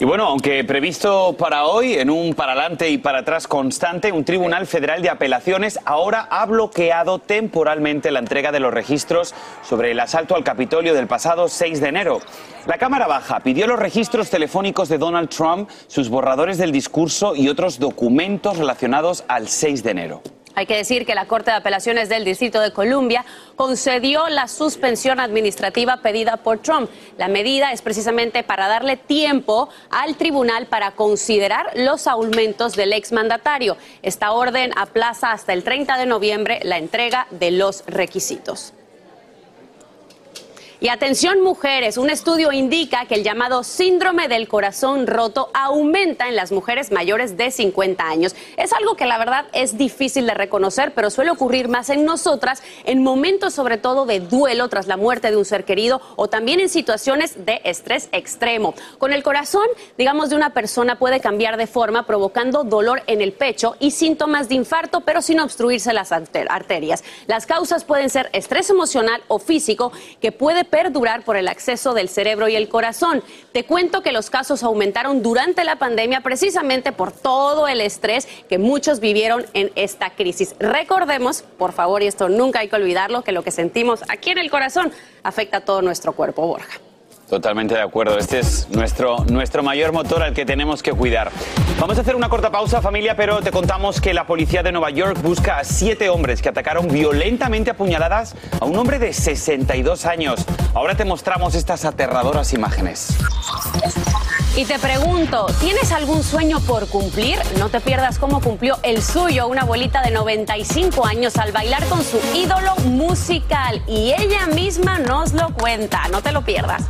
Y 0.00 0.06
bueno, 0.06 0.24
aunque 0.24 0.64
previsto 0.64 1.36
para 1.38 1.66
hoy 1.66 1.92
en 1.92 2.08
un 2.08 2.32
para 2.32 2.52
adelante 2.52 2.88
y 2.88 2.96
para 2.96 3.18
atrás 3.18 3.46
constante, 3.46 4.10
un 4.12 4.24
Tribunal 4.24 4.66
Federal 4.66 5.02
de 5.02 5.10
Apelaciones 5.10 5.78
ahora 5.84 6.26
ha 6.30 6.46
bloqueado 6.46 7.18
temporalmente 7.18 8.10
la 8.10 8.20
entrega 8.20 8.50
de 8.50 8.60
los 8.60 8.72
registros 8.72 9.34
sobre 9.62 9.90
el 9.90 10.00
asalto 10.00 10.34
al 10.36 10.42
Capitolio 10.42 10.94
del 10.94 11.06
pasado 11.06 11.48
6 11.48 11.82
de 11.82 11.88
enero. 11.88 12.20
La 12.66 12.78
Cámara 12.78 13.08
Baja 13.08 13.40
pidió 13.40 13.66
los 13.66 13.78
registros 13.78 14.30
telefónicos 14.30 14.88
de 14.88 14.96
Donald 14.96 15.28
Trump, 15.28 15.68
sus 15.86 16.08
borradores 16.08 16.56
del 16.56 16.72
discurso 16.72 17.36
y 17.36 17.50
otros 17.50 17.78
documentos 17.78 18.56
relacionados 18.56 19.24
al 19.28 19.48
6 19.48 19.82
de 19.82 19.90
enero. 19.90 20.22
Hay 20.54 20.66
que 20.66 20.76
decir 20.76 21.06
que 21.06 21.14
la 21.14 21.26
Corte 21.26 21.50
de 21.50 21.56
Apelaciones 21.56 22.08
del 22.08 22.24
Distrito 22.24 22.60
de 22.60 22.72
Columbia 22.72 23.24
concedió 23.56 24.28
la 24.28 24.48
suspensión 24.48 25.20
administrativa 25.20 25.98
pedida 25.98 26.38
por 26.38 26.58
Trump. 26.58 26.90
La 27.18 27.28
medida 27.28 27.72
es 27.72 27.82
precisamente 27.82 28.42
para 28.42 28.66
darle 28.66 28.96
tiempo 28.96 29.68
al 29.90 30.16
tribunal 30.16 30.66
para 30.66 30.92
considerar 30.92 31.70
los 31.76 32.06
aumentos 32.06 32.74
del 32.74 32.92
exmandatario. 32.92 33.76
Esta 34.02 34.32
orden 34.32 34.72
aplaza 34.76 35.32
hasta 35.32 35.52
el 35.52 35.62
30 35.62 35.96
de 35.98 36.06
noviembre 36.06 36.60
la 36.64 36.78
entrega 36.78 37.26
de 37.30 37.52
los 37.52 37.84
requisitos. 37.86 38.72
Y 40.82 40.88
atención 40.88 41.42
mujeres, 41.42 41.98
un 41.98 42.08
estudio 42.08 42.52
indica 42.52 43.04
que 43.04 43.14
el 43.14 43.22
llamado 43.22 43.64
síndrome 43.64 44.28
del 44.28 44.48
corazón 44.48 45.06
roto 45.06 45.50
aumenta 45.52 46.26
en 46.26 46.36
las 46.36 46.52
mujeres 46.52 46.90
mayores 46.90 47.36
de 47.36 47.50
50 47.50 48.02
años. 48.02 48.34
Es 48.56 48.72
algo 48.72 48.94
que 48.94 49.04
la 49.04 49.18
verdad 49.18 49.44
es 49.52 49.76
difícil 49.76 50.26
de 50.26 50.32
reconocer, 50.32 50.94
pero 50.94 51.10
suele 51.10 51.32
ocurrir 51.32 51.68
más 51.68 51.90
en 51.90 52.06
nosotras 52.06 52.62
en 52.84 53.02
momentos 53.02 53.52
sobre 53.52 53.76
todo 53.76 54.06
de 54.06 54.20
duelo 54.20 54.70
tras 54.70 54.86
la 54.86 54.96
muerte 54.96 55.30
de 55.30 55.36
un 55.36 55.44
ser 55.44 55.66
querido 55.66 56.00
o 56.16 56.28
también 56.28 56.60
en 56.60 56.70
situaciones 56.70 57.44
de 57.44 57.60
estrés 57.64 58.08
extremo. 58.12 58.72
Con 58.96 59.12
el 59.12 59.22
corazón, 59.22 59.66
digamos, 59.98 60.30
de 60.30 60.36
una 60.36 60.54
persona 60.54 60.98
puede 60.98 61.20
cambiar 61.20 61.58
de 61.58 61.66
forma 61.66 62.06
provocando 62.06 62.64
dolor 62.64 63.02
en 63.06 63.20
el 63.20 63.34
pecho 63.34 63.76
y 63.80 63.90
síntomas 63.90 64.48
de 64.48 64.54
infarto, 64.54 65.02
pero 65.02 65.20
sin 65.20 65.40
obstruirse 65.40 65.92
las 65.92 66.10
arterias. 66.10 67.04
Las 67.26 67.44
causas 67.44 67.84
pueden 67.84 68.08
ser 68.08 68.30
estrés 68.32 68.70
emocional 68.70 69.22
o 69.28 69.38
físico 69.38 69.92
que 70.22 70.32
puede 70.32 70.69
perdurar 70.70 71.22
por 71.22 71.36
el 71.36 71.48
acceso 71.48 71.94
del 71.94 72.08
cerebro 72.08 72.48
y 72.48 72.56
el 72.56 72.68
corazón. 72.68 73.22
Te 73.52 73.64
cuento 73.64 74.02
que 74.02 74.12
los 74.12 74.30
casos 74.30 74.62
aumentaron 74.62 75.22
durante 75.22 75.64
la 75.64 75.76
pandemia 75.76 76.20
precisamente 76.22 76.92
por 76.92 77.12
todo 77.12 77.68
el 77.68 77.80
estrés 77.80 78.26
que 78.48 78.58
muchos 78.58 79.00
vivieron 79.00 79.46
en 79.54 79.70
esta 79.74 80.10
crisis. 80.10 80.54
Recordemos, 80.58 81.42
por 81.58 81.72
favor, 81.72 82.02
y 82.02 82.06
esto 82.06 82.28
nunca 82.28 82.60
hay 82.60 82.68
que 82.68 82.76
olvidarlo, 82.76 83.22
que 83.22 83.32
lo 83.32 83.42
que 83.42 83.50
sentimos 83.50 84.02
aquí 84.08 84.30
en 84.30 84.38
el 84.38 84.50
corazón 84.50 84.92
afecta 85.22 85.58
a 85.58 85.60
todo 85.60 85.82
nuestro 85.82 86.12
cuerpo, 86.12 86.46
Borja. 86.46 86.89
Totalmente 87.30 87.76
de 87.76 87.80
acuerdo. 87.80 88.18
Este 88.18 88.40
es 88.40 88.68
nuestro, 88.70 89.24
nuestro 89.26 89.62
mayor 89.62 89.92
motor 89.92 90.20
al 90.24 90.34
que 90.34 90.44
tenemos 90.44 90.82
que 90.82 90.92
cuidar. 90.92 91.30
Vamos 91.78 91.96
a 91.96 92.00
hacer 92.00 92.16
una 92.16 92.28
corta 92.28 92.50
pausa, 92.50 92.82
familia, 92.82 93.14
pero 93.14 93.40
te 93.40 93.52
contamos 93.52 94.00
que 94.00 94.12
la 94.12 94.26
policía 94.26 94.64
de 94.64 94.72
Nueva 94.72 94.90
York 94.90 95.22
busca 95.22 95.58
a 95.58 95.64
siete 95.64 96.08
hombres 96.08 96.42
que 96.42 96.48
atacaron 96.48 96.88
violentamente 96.88 97.70
a 97.70 97.74
puñaladas 97.74 98.34
a 98.60 98.64
un 98.64 98.76
hombre 98.76 98.98
de 98.98 99.12
62 99.12 100.06
años. 100.06 100.44
Ahora 100.74 100.96
te 100.96 101.04
mostramos 101.04 101.54
estas 101.54 101.84
aterradoras 101.84 102.52
imágenes. 102.52 103.16
Y 104.56 104.64
te 104.64 104.80
pregunto, 104.80 105.46
¿tienes 105.60 105.92
algún 105.92 106.24
sueño 106.24 106.58
por 106.58 106.88
cumplir? 106.88 107.38
No 107.60 107.68
te 107.68 107.80
pierdas 107.80 108.18
cómo 108.18 108.40
cumplió 108.40 108.76
el 108.82 109.02
suyo 109.02 109.46
una 109.46 109.62
abuelita 109.62 110.02
de 110.02 110.10
95 110.10 111.06
años 111.06 111.36
al 111.36 111.52
bailar 111.52 111.86
con 111.86 112.02
su 112.02 112.18
ídolo 112.34 112.74
musical. 112.86 113.80
Y 113.86 114.12
ella 114.18 114.48
misma 114.48 114.98
nos 114.98 115.32
lo 115.32 115.54
cuenta. 115.54 116.08
No 116.10 116.22
te 116.22 116.32
lo 116.32 116.42
pierdas. 116.42 116.82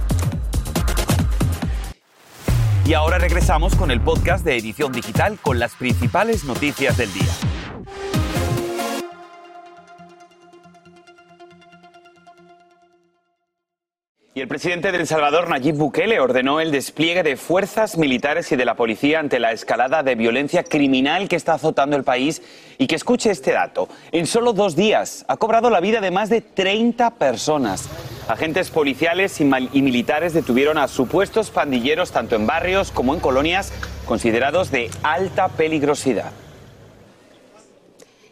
Y 2.91 2.95
ahora 2.95 3.19
regresamos 3.19 3.77
con 3.77 3.93
el 3.93 4.01
podcast 4.01 4.45
de 4.45 4.57
Edición 4.57 4.91
Digital 4.91 5.39
con 5.41 5.61
las 5.61 5.77
principales 5.77 6.43
noticias 6.43 6.97
del 6.97 7.13
día. 7.13 7.33
Y 14.35 14.41
el 14.41 14.49
presidente 14.49 14.91
de 14.91 14.99
El 14.99 15.07
Salvador, 15.07 15.49
Nayib 15.49 15.77
Bukele, 15.77 16.19
ordenó 16.19 16.61
el 16.61 16.73
despliegue 16.73 17.23
de 17.23 17.37
fuerzas 17.37 17.97
militares 17.97 18.51
y 18.51 18.57
de 18.57 18.65
la 18.65 18.75
policía 18.75 19.21
ante 19.21 19.39
la 19.39 19.53
escalada 19.53 20.03
de 20.03 20.17
violencia 20.17 20.65
criminal 20.65 21.29
que 21.29 21.37
está 21.37 21.55
azotando 21.55 21.97
el 21.97 22.03
país. 22.03 22.43
Y 22.77 22.89
que 22.89 22.97
escuche 22.97 23.31
este 23.31 23.53
dato. 23.53 23.89
En 24.11 24.27
solo 24.27 24.53
dos 24.53 24.75
días 24.75 25.25
ha 25.29 25.37
cobrado 25.37 25.71
la 25.71 25.79
vida 25.79 26.01
de 26.01 26.11
más 26.11 26.29
de 26.29 26.41
30 26.41 27.11
personas. 27.11 27.89
Agentes 28.31 28.71
policiales 28.71 29.41
y, 29.41 29.45
militares 29.45 30.33
detuvieron 30.33 30.79
a 30.79 30.87
supuestos 30.87 31.51
pandilleros 31.51 32.13
tanto 32.13 32.37
en 32.37 32.47
barrios 32.47 32.93
como 32.93 33.13
en 33.13 33.19
colonias 33.19 33.73
considerados 34.07 34.71
de 34.71 34.89
alta 35.03 35.49
peligrosidad. 35.49 36.31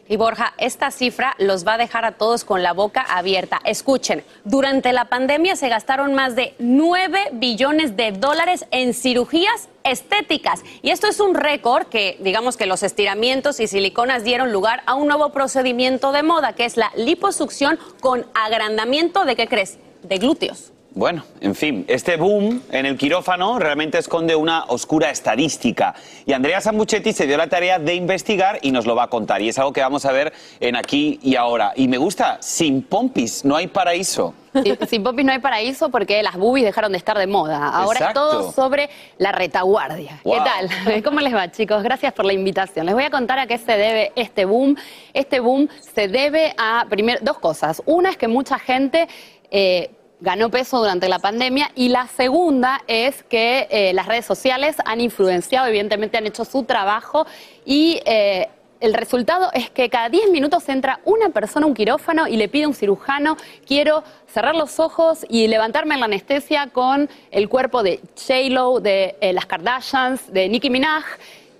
Y 0.07 0.15
Borja, 0.15 0.53
esta 0.57 0.89
cifra 0.91 1.35
los 1.37 1.67
va 1.67 1.73
a 1.73 1.77
dejar 1.77 2.05
a 2.05 2.13
todos 2.13 2.45
con 2.45 2.63
la 2.63 2.71
boca 2.71 3.01
abierta. 3.01 3.59
Escuchen, 3.65 4.23
durante 4.45 4.93
la 4.93 5.05
pandemia 5.05 5.57
se 5.57 5.67
gastaron 5.67 6.15
más 6.15 6.33
de 6.33 6.55
9 6.59 7.31
billones 7.33 7.97
de 7.97 8.13
dólares 8.13 8.65
en 8.71 8.93
cirugías 8.93 9.67
estéticas. 9.83 10.63
Y 10.81 10.91
esto 10.91 11.07
es 11.07 11.19
un 11.19 11.35
récord 11.35 11.87
que, 11.87 12.17
digamos 12.21 12.55
que 12.55 12.67
los 12.67 12.83
estiramientos 12.83 13.59
y 13.59 13.67
siliconas 13.67 14.23
dieron 14.23 14.53
lugar 14.53 14.81
a 14.85 14.95
un 14.95 15.07
nuevo 15.07 15.29
procedimiento 15.33 16.13
de 16.13 16.23
moda, 16.23 16.53
que 16.53 16.63
es 16.63 16.77
la 16.77 16.89
liposucción 16.95 17.77
con 17.99 18.25
agrandamiento 18.33 19.25
de, 19.25 19.35
¿qué 19.35 19.47
crees? 19.47 19.77
De 20.03 20.17
glúteos. 20.17 20.71
Bueno, 20.95 21.23
en 21.39 21.53
fin, 21.53 21.85
este 21.87 22.17
boom 22.17 22.63
en 22.71 22.87
el 22.87 22.97
quirófano 22.97 23.59
realmente 23.59 23.99
esconde 23.99 24.35
una 24.35 24.63
oscura 24.65 25.11
estadística. 25.11 25.93
Y 26.25 26.33
Andrea 26.33 26.59
Sambuchetti 26.61 27.13
se 27.13 27.27
dio 27.27 27.37
la 27.37 27.47
tarea 27.47 27.77
de 27.77 27.93
investigar 27.93 28.57
y 28.63 28.71
nos 28.71 28.87
lo 28.87 28.95
va 28.95 29.03
a 29.03 29.07
contar. 29.07 29.39
Y 29.41 29.49
es 29.49 29.59
algo 29.59 29.71
que 29.71 29.81
vamos 29.81 30.05
a 30.05 30.11
ver 30.11 30.33
en 30.59 30.75
aquí 30.75 31.19
y 31.21 31.35
ahora. 31.35 31.73
Y 31.75 31.87
me 31.87 31.99
gusta, 31.99 32.39
sin 32.41 32.81
pompis 32.81 33.45
no 33.45 33.55
hay 33.55 33.67
paraíso. 33.67 34.33
sin 34.89 35.03
pompis 35.03 35.25
no 35.25 35.31
hay 35.31 35.37
paraíso 35.37 35.89
porque 35.89 36.23
las 36.23 36.35
boobies 36.35 36.65
dejaron 36.65 36.91
de 36.91 36.97
estar 36.97 37.19
de 37.19 37.27
moda. 37.27 37.69
Ahora 37.69 38.07
es 38.07 38.13
todo 38.13 38.51
sobre 38.51 38.89
la 39.19 39.31
retaguardia. 39.31 40.19
¿Qué 40.23 40.41
tal? 40.43 41.03
¿Cómo 41.03 41.19
les 41.19 41.35
va, 41.35 41.51
chicos? 41.51 41.83
Gracias 41.83 42.13
por 42.13 42.25
la 42.25 42.33
invitación. 42.33 42.87
Les 42.87 42.95
voy 42.95 43.03
a 43.03 43.11
contar 43.11 43.37
a 43.37 43.45
qué 43.45 43.59
se 43.59 43.73
debe 43.73 44.11
este 44.15 44.45
boom. 44.45 44.75
Este 45.13 45.39
boom 45.39 45.69
se 45.93 46.07
debe 46.07 46.55
a 46.57 46.87
primero, 46.89 47.19
dos 47.21 47.37
cosas. 47.37 47.83
Una 47.85 48.09
es 48.09 48.17
que 48.17 48.27
mucha 48.27 48.57
gente... 48.57 49.07
Eh, 49.51 49.91
ganó 50.21 50.49
peso 50.49 50.79
durante 50.79 51.09
la 51.09 51.19
pandemia. 51.19 51.71
Y 51.75 51.89
la 51.89 52.07
segunda 52.07 52.81
es 52.87 53.23
que 53.23 53.67
eh, 53.69 53.93
las 53.93 54.07
redes 54.07 54.25
sociales 54.25 54.77
han 54.85 55.01
influenciado, 55.01 55.67
evidentemente 55.67 56.17
han 56.17 56.27
hecho 56.27 56.45
su 56.45 56.63
trabajo. 56.63 57.25
Y 57.65 58.01
eh, 58.05 58.49
el 58.79 58.93
resultado 58.93 59.49
es 59.53 59.69
que 59.69 59.89
cada 59.89 60.09
10 60.09 60.31
minutos 60.31 60.67
entra 60.69 60.99
una 61.05 61.29
persona 61.29 61.65
a 61.65 61.67
un 61.67 61.75
quirófano 61.75 62.27
y 62.27 62.37
le 62.37 62.47
pide 62.47 62.63
a 62.63 62.67
un 62.69 62.73
cirujano, 62.73 63.35
quiero 63.65 64.03
cerrar 64.27 64.55
los 64.55 64.79
ojos 64.79 65.25
y 65.29 65.47
levantarme 65.47 65.95
en 65.95 65.99
la 65.99 66.05
anestesia 66.05 66.67
con 66.67 67.09
el 67.31 67.49
cuerpo 67.49 67.83
de 67.83 67.99
J-Lo, 68.15 68.79
de 68.79 69.17
eh, 69.19 69.33
las 69.33 69.45
Kardashians, 69.45 70.31
de 70.31 70.47
Nicki 70.47 70.69
Minaj, 70.69 71.03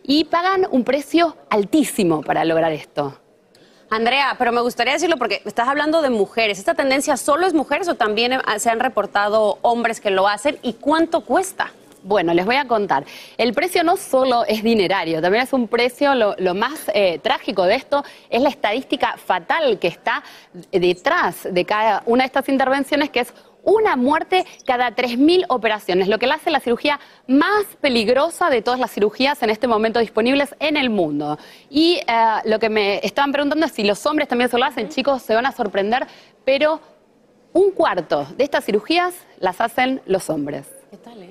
y 0.03 0.23
pagan 0.25 0.65
un 0.71 0.83
precio 0.83 1.35
altísimo 1.49 2.21
para 2.21 2.45
lograr 2.45 2.71
esto. 2.71 3.19
Andrea, 3.89 4.35
pero 4.37 4.51
me 4.51 4.61
gustaría 4.61 4.93
decirlo 4.93 5.17
porque 5.17 5.41
estás 5.45 5.67
hablando 5.67 6.01
de 6.01 6.11
mujeres. 6.11 6.59
¿Esta 6.59 6.75
tendencia 6.75 7.17
solo 7.17 7.47
es 7.47 7.53
mujeres 7.53 7.87
o 7.87 7.95
también 7.95 8.39
se 8.57 8.69
han 8.69 8.79
reportado 8.79 9.57
hombres 9.63 9.99
que 9.99 10.11
lo 10.11 10.27
hacen? 10.27 10.59
¿Y 10.61 10.73
cuánto 10.73 11.21
cuesta? 11.21 11.71
Bueno, 12.03 12.33
les 12.33 12.45
voy 12.45 12.55
a 12.55 12.65
contar. 12.65 13.03
El 13.37 13.53
precio 13.53 13.83
no 13.83 13.97
solo 13.97 14.45
es 14.45 14.63
dinerario, 14.63 15.21
también 15.21 15.43
es 15.43 15.53
un 15.53 15.67
precio, 15.67 16.13
lo, 16.15 16.53
más 16.53 16.89
eh, 16.93 17.19
trágico 17.19 17.63
de 17.63 17.75
esto 17.75 18.05
es 18.29 18.41
la 18.41 18.49
estadística 18.49 19.17
fatal 19.17 19.79
que 19.79 19.87
está 19.87 20.23
detrás 20.71 21.47
de 21.51 21.65
cada 21.65 22.03
una 22.05 22.23
de 22.23 22.27
estas 22.27 22.47
intervenciones, 22.47 23.09
que 23.09 23.21
es 23.21 23.33
una 23.69 23.95
muerte 23.95 24.45
cada 24.65 24.95
3.000 24.95 25.45
operaciones, 25.49 26.07
lo 26.07 26.17
que 26.17 26.27
le 26.27 26.33
hace 26.33 26.49
la 26.49 26.59
cirugía 26.59 26.99
más 27.27 27.65
peligrosa 27.79 28.49
de 28.49 28.61
todas 28.61 28.79
las 28.79 28.91
cirugías 28.91 29.41
en 29.43 29.49
este 29.49 29.67
momento 29.67 29.99
disponibles 29.99 30.55
en 30.59 30.75
el 30.75 30.89
mundo. 30.89 31.37
Y 31.69 31.95
eh, 31.95 32.03
lo 32.45 32.59
que 32.59 32.69
me 32.69 32.99
estaban 33.05 33.31
preguntando 33.31 33.65
es 33.65 33.71
si 33.71 33.83
los 33.83 34.05
hombres 34.05 34.27
también 34.27 34.49
se 34.49 34.57
lo 34.57 34.65
hacen, 34.65 34.89
chicos, 34.89 35.21
se 35.21 35.35
van 35.35 35.45
a 35.45 35.51
sorprender, 35.51 36.07
pero 36.43 36.79
un 37.53 37.71
cuarto 37.71 38.27
de 38.37 38.43
estas 38.43 38.65
cirugías 38.65 39.13
las 39.39 39.61
hacen 39.61 40.01
los 40.05 40.29
hombres. 40.29 40.67
¿Qué 40.89 40.97
tal, 40.97 41.21
eh? 41.21 41.29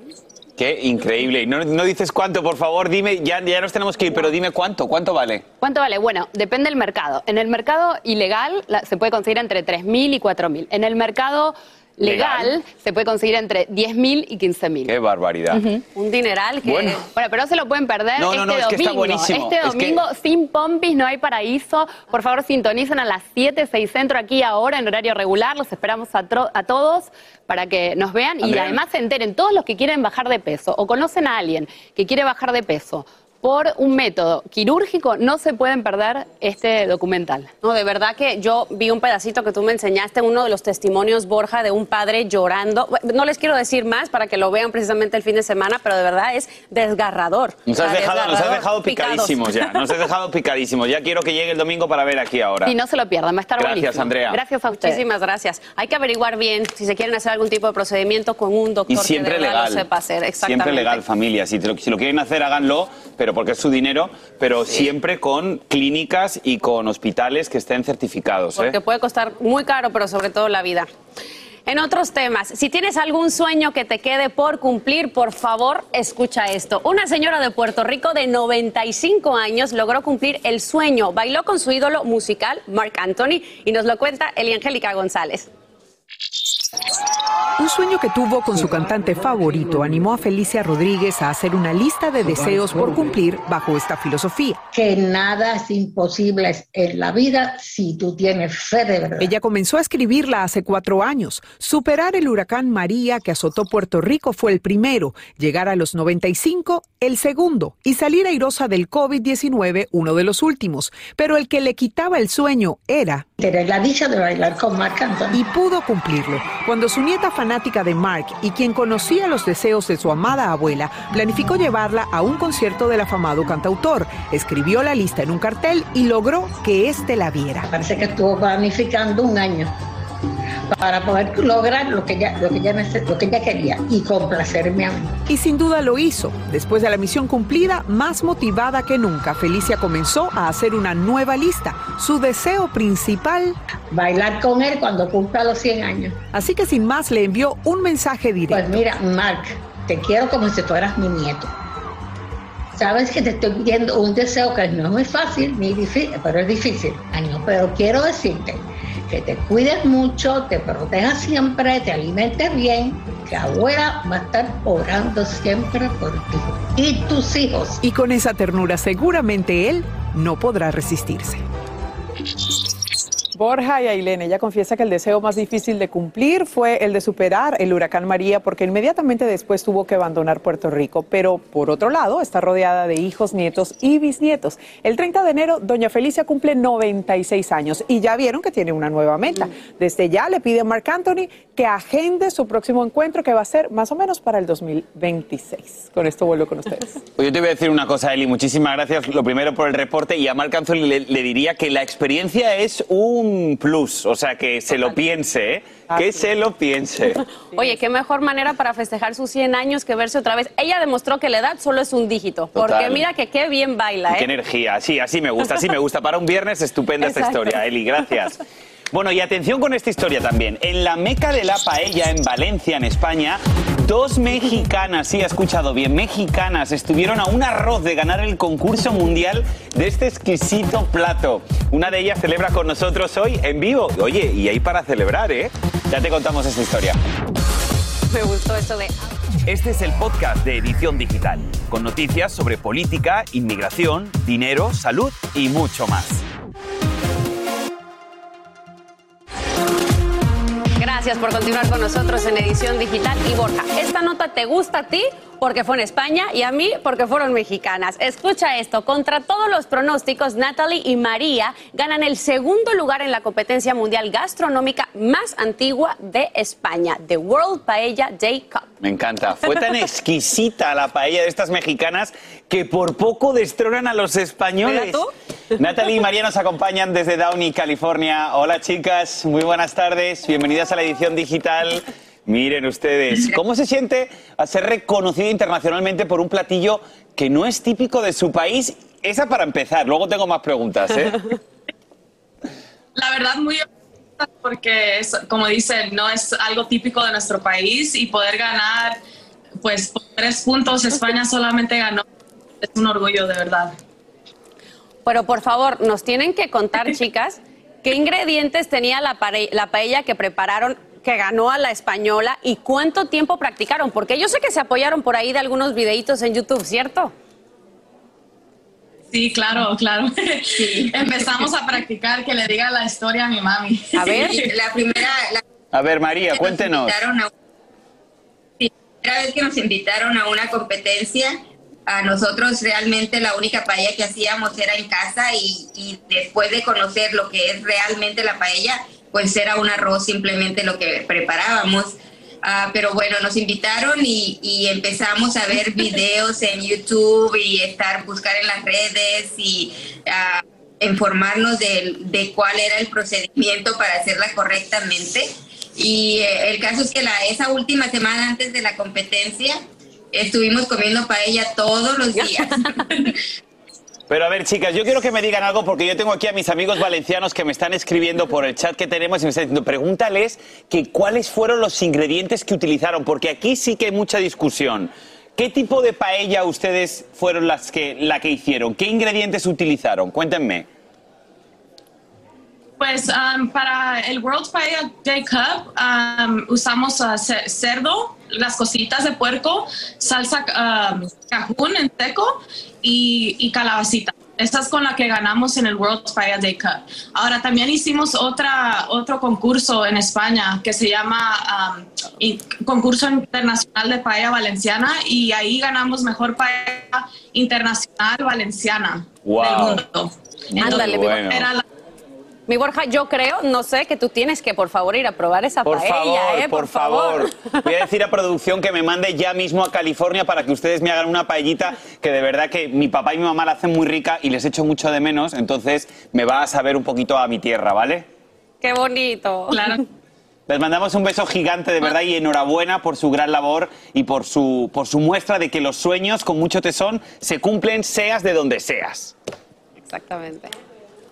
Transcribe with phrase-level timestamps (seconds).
[0.59, 1.45] Qué increíble.
[1.45, 4.51] No, no, dices cuánto, por favor, dime, ya, ya nos tenemos que ir, pero dime
[4.51, 5.45] cuánto, ¿cuánto vale?
[5.57, 5.97] ¿Cuánto vale?
[5.99, 7.23] Bueno, depende del mercado.
[7.27, 10.67] En el mercado ilegal se puede conseguir entre 3.000 y 4.000.
[10.69, 11.55] En el mercado
[11.99, 14.85] legal, se puede conseguir entre 10.000 y 15.000.
[14.87, 15.59] Qué barbaridad.
[15.95, 16.71] Un dineral que...
[16.71, 16.91] Bueno.
[17.13, 18.61] pero no se lo pueden perder no, este no, domingo.
[18.61, 19.49] Es que está buenísimo.
[19.51, 21.87] Este domingo, sin pompis, no hay paraíso.
[22.09, 25.57] Por favor, sintonicen a las 7, 6 centro aquí ahora en horario regular.
[25.57, 27.11] Los esperamos a, a todos
[27.45, 30.73] para que nos vean y además se enteren todos los que quieren bajar de peso
[30.77, 33.05] o conocen a alguien que quiere bajar de peso
[33.41, 37.47] por un método quirúrgico, no se pueden perder este documental.
[37.63, 40.61] No, de verdad que yo vi un pedacito que tú me enseñaste, uno de los
[40.61, 42.89] testimonios, Borja, de un padre llorando.
[43.03, 45.95] No les quiero decir más para que lo vean precisamente el fin de semana, pero
[45.95, 47.55] de verdad es desgarrador.
[47.65, 50.89] Nos has, dejado, picadísimos ya, nos has dejado picadísimos.
[50.89, 52.69] Ya quiero que llegue el domingo para ver aquí ahora.
[52.69, 54.31] Y no se lo pierdan, va a estar Gracias, Andrea.
[54.31, 54.95] Gracias a ustedes.
[54.95, 55.61] Muchísimas gracias.
[55.75, 58.93] Hay que averiguar bien si se quieren hacer algún tipo de procedimiento con un doctor
[58.93, 59.73] y siempre que de legal.
[59.73, 60.23] lo sepa hacer.
[60.23, 60.63] Exactamente.
[60.63, 61.45] Siempre legal, familia.
[61.45, 64.09] Si, si lo quieren hacer, háganlo, pero porque es su dinero
[64.39, 68.55] pero siempre con clínicas y con hospitales que estén certificados.
[68.55, 68.63] ¿eh?
[68.63, 70.87] Porque puede costar muy caro, pero sobre todo la vida.
[71.65, 76.45] En otros temas, si tienes algún sueño que te quede por cumplir, por favor, escucha
[76.45, 76.81] esto.
[76.83, 81.11] Una señora de Puerto Rico de 95 años logró cumplir el sueño.
[81.11, 85.51] Bailó con su ídolo musical, Mark Anthony, y nos lo cuenta Eliangélica González.
[87.59, 91.73] Un sueño que tuvo con su cantante favorito animó a Felicia Rodríguez a hacer una
[91.73, 94.57] lista de deseos por cumplir bajo esta filosofía.
[94.71, 99.21] Que nada es imposible en la vida si tú tienes fe de verdad.
[99.21, 101.41] Ella comenzó a escribirla hace cuatro años.
[101.57, 106.81] Superar el huracán María que azotó Puerto Rico fue el primero, llegar a los 95
[107.01, 110.93] el segundo y salir airosa del COVID-19 uno de los últimos.
[111.17, 113.28] Pero el que le quitaba el sueño era...
[113.39, 115.33] La dicha de bailar con Marc Anthony.
[115.33, 116.41] Y pudo cumplirlo.
[116.65, 120.91] Cuando su nieta fanática de Mark y quien conocía los deseos de su amada abuela,
[121.13, 124.07] planificó llevarla a un concierto del afamado cantautor.
[124.33, 127.63] Escribió la lista en un cartel y logró que éste la viera.
[127.71, 129.73] Parece que estuvo planificando un año
[130.77, 132.73] para poder lograr lo que ella, lo que ella,
[133.07, 135.07] lo que ella quería y complacerme a mí.
[135.27, 136.31] Y sin duda lo hizo.
[136.51, 141.37] Después de la misión cumplida, más motivada que nunca, Felicia comenzó a hacer una nueva
[141.37, 141.75] lista.
[141.99, 143.55] Su deseo principal...
[143.91, 146.13] Bailar con él cuando cumpla los 100 años.
[146.31, 148.67] Así que sin más le envió un mensaje directo.
[148.67, 149.43] Pues mira, Mark,
[149.87, 151.47] te quiero como si fueras mi nieto.
[152.75, 156.39] Sabes que te estoy pidiendo un deseo que no es muy fácil ni difícil, pero
[156.39, 156.93] es difícil.
[157.45, 158.55] pero quiero decirte
[159.09, 162.93] que te cuides mucho, te protejas siempre, te alimentes bien,
[163.27, 166.37] que abuela va a estar orando siempre por ti
[166.77, 167.79] y tus hijos.
[167.81, 169.83] Y con esa ternura seguramente él
[170.15, 171.37] no podrá resistirse.
[173.39, 176.99] Borja y Ailene, ella confiesa que el deseo más difícil de cumplir fue el de
[176.99, 181.89] superar el huracán María porque inmediatamente después tuvo que abandonar Puerto Rico, pero por otro
[181.89, 184.59] lado está rodeada de hijos, nietos y bisnietos.
[184.83, 188.89] El 30 de enero, doña Felicia cumple 96 años y ya vieron que tiene una
[188.89, 189.47] nueva meta.
[189.79, 193.45] Desde ya le pide a Marc Anthony que agende su próximo encuentro que va a
[193.45, 195.91] ser más o menos para el 2026.
[195.93, 196.99] Con esto vuelvo con ustedes.
[197.15, 199.73] Pues yo te voy a decir una cosa, Eli, muchísimas gracias lo primero por el
[199.73, 203.28] reporte y a Marc Anthony le diría que la experiencia es un
[203.59, 205.63] plus, o sea, que se lo piense, ¿eh?
[205.97, 207.13] que se lo piense.
[207.55, 210.49] Oye, qué mejor manera para festejar sus 100 años que verse otra vez.
[210.57, 214.13] Ella demostró que la edad solo es un dígito, porque mira que qué bien baila.
[214.15, 214.25] Qué ¿eh?
[214.25, 216.01] energía, sí, así me gusta, así me gusta.
[216.01, 218.39] Para un viernes, estupenda esta historia, Eli, gracias.
[218.91, 220.57] Bueno, y atención con esta historia también.
[220.61, 223.37] En la meca de la paella, en Valencia, en España,
[223.85, 228.91] dos mexicanas, sí, ha escuchado bien, mexicanas, estuvieron a un arroz de ganar el concurso
[228.91, 231.43] mundial de este exquisito plato.
[231.69, 233.89] Una de ellas celebra con nosotros hoy en vivo.
[234.01, 235.51] Oye, y ahí para celebrar, ¿eh?
[235.91, 236.93] Ya te contamos esta historia.
[238.11, 238.87] Me gustó eso de...
[239.45, 245.49] Este es el podcast de Edición Digital, con noticias sobre política, inmigración, dinero, salud y
[245.49, 246.07] mucho más.
[251.09, 253.17] Gracias por continuar con nosotros en Edición Digital.
[253.27, 255.01] Y Borja, ¿esta nota te gusta a ti?
[255.39, 257.95] Porque fue en España y a mí porque fueron mexicanas.
[257.99, 263.21] Escucha esto, contra todos los pronósticos, Natalie y María ganan el segundo lugar en la
[263.21, 268.63] competencia mundial gastronómica más antigua de España, The World Paella Day Cup.
[268.79, 269.35] Me encanta.
[269.35, 272.13] Fue tan exquisita la paella de estas mexicanas
[272.47, 274.91] que por poco destronan a los españoles.
[274.91, 275.05] tú?
[275.57, 278.35] Natalie y María nos acompañan desde Downey, California.
[278.35, 280.27] Hola chicas, muy buenas tardes.
[280.27, 281.81] Bienvenidas a la edición digital.
[282.29, 286.79] Miren ustedes, ¿cómo se siente a ser reconocido internacionalmente por un platillo
[287.15, 288.75] que no es típico de su país?
[289.01, 290.91] Esa para empezar, luego tengo más preguntas.
[290.91, 291.11] ¿eh?
[292.93, 293.57] La verdad, muy
[294.43, 298.97] porque, como dicen, no es algo típico de nuestro país y poder ganar,
[299.63, 302.03] pues, por tres puntos, España solamente ganó.
[302.61, 303.73] Es un orgullo, de verdad.
[305.03, 307.41] Pero por favor, nos tienen que contar, chicas,
[307.83, 309.17] qué ingredientes tenía la,
[309.51, 310.77] la paella que prepararon
[311.09, 315.01] que ganó a la española y cuánto tiempo practicaron, porque yo sé que se apoyaron
[315.01, 317.11] por ahí de algunos videitos en YouTube, ¿cierto?
[319.11, 320.05] Sí, claro, claro.
[320.93, 323.83] Empezamos a practicar que le diga la historia a mi mami.
[323.97, 325.09] A ver, la primera.
[325.71, 326.87] a ver, María, cuéntenos.
[326.87, 327.31] la
[328.59, 331.43] primera vez que nos invitaron a una competencia,
[331.87, 337.15] a nosotros realmente la única paella que hacíamos era en casa y, después de conocer
[337.15, 341.95] lo que es realmente la paella, pues era un arroz simplemente lo que preparábamos.
[342.41, 348.33] Ah, pero bueno, nos invitaron y, empezamos a ver videos en YouTube y estar, buscar
[348.37, 349.73] en las redes y
[350.05, 355.29] uh, informarnos de, de, cuál era el procedimiento para hacerla correctamente.
[355.75, 359.59] Y eh, el caso es que la, esa última semana antes de la competencia,
[360.11, 362.47] estuvimos comiendo paella todos los días.
[364.09, 366.31] Pero a ver, chicas, yo quiero que me digan algo porque yo tengo aquí a
[366.31, 369.43] mis amigos valencianos que me están escribiendo por el chat que tenemos y me están
[369.43, 374.17] diciendo, pregúntales que cuáles fueron los ingredientes que utilizaron, porque aquí sí que hay mucha
[374.17, 374.89] discusión.
[375.35, 378.73] ¿Qué tipo de paella ustedes fueron las que, la que hicieron?
[378.73, 380.09] ¿Qué ingredientes utilizaron?
[380.09, 380.65] Cuéntenme.
[382.79, 389.13] Pues um, para el World Paella Day Cup um, usamos uh, cerdo, las cositas de
[389.13, 390.45] puerco, salsa
[390.93, 392.41] um, cajún en seco
[392.81, 394.13] y, y, calabacita.
[394.37, 396.81] Esta es con la que ganamos en el World Paella Day Cup.
[397.13, 401.85] Ahora también hicimos otra, otro concurso en España que se llama
[402.63, 410.11] Concurso Internacional de Paella Valenciana y ahí ganamos mejor paella internacional valenciana del mundo.
[410.63, 411.65] Ándale, era la
[412.49, 415.45] mi Borja, yo creo, no sé, que tú tienes que por favor ir a probar
[415.45, 416.49] esa por paella, favor, ¿eh?
[416.49, 417.29] Por, favor.
[417.63, 420.81] Voy a decir a producción que me mande ya mismo a California para que ustedes
[420.81, 423.71] me hagan una paellita que de verdad que mi papá y mi mamá la hacen
[423.71, 427.19] muy rica y les echo mucho de menos, entonces me va a saber un poquito
[427.19, 428.05] a mi tierra, ¿vale?
[428.59, 429.49] Qué bonito.
[429.51, 429.85] Claro.
[430.47, 434.25] Les mandamos un beso gigante de verdad y enhorabuena por su gran labor y por
[434.25, 438.33] su, por su muestra de que los sueños con mucho tesón se cumplen seas de
[438.33, 439.15] donde seas.
[439.75, 440.49] Exactamente.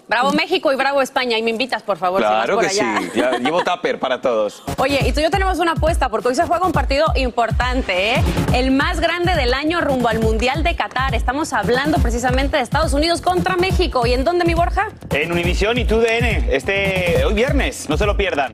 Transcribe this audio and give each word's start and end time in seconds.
Bravo 0.08 0.32
México 0.32 0.72
y 0.72 0.76
bravo 0.76 1.02
España. 1.02 1.38
Y 1.38 1.44
me 1.44 1.50
invitas, 1.50 1.84
por 1.84 1.98
favor. 1.98 2.22
Claro 2.22 2.62
si 2.62 2.68
que 2.68 2.74
sí. 2.74 3.22
llevo 3.42 3.62
tupper 3.64 4.00
para 4.00 4.22
todos. 4.22 4.64
Oye, 4.78 5.00
y 5.06 5.12
tú 5.12 5.20
y 5.20 5.24
yo 5.24 5.30
tenemos 5.30 5.60
una 5.60 5.74
apuesta 5.74 6.10
porque 6.10 6.30
hoy 6.30 6.36
se 6.36 6.46
juega 6.46 6.66
un 6.66 6.72
partido 6.72 7.06
importante, 7.16 8.14
¿eh? 8.14 8.24
El 8.54 8.72
más 8.72 9.02
grande 9.02 9.36
del 9.36 9.54
año 9.54 9.82
rumbo 9.82 10.08
al 10.08 10.20
Mundial 10.20 10.64
de 10.64 10.76
Qatar. 10.76 11.14
Estamos 11.14 11.52
hablando 11.52 11.98
precisamente 11.98 12.58
de 12.58 12.64
Estados 12.64 12.94
Unidos 12.94 13.22
contra 13.22 13.58
México. 13.58 14.08
¿Y 14.08 14.14
en 14.14 14.24
dónde, 14.24 14.46
mi 14.46 14.54
Borja? 14.54 14.90
En 15.10 15.32
Univisión 15.32 15.78
y 15.78 15.86
TUDN. 15.86 16.50
Este 16.52 17.26
hoy 17.26 17.34
viernes. 17.34 17.90
No 17.90 17.98
se 17.98 18.06
lo 18.06 18.16
pierdan. 18.16 18.54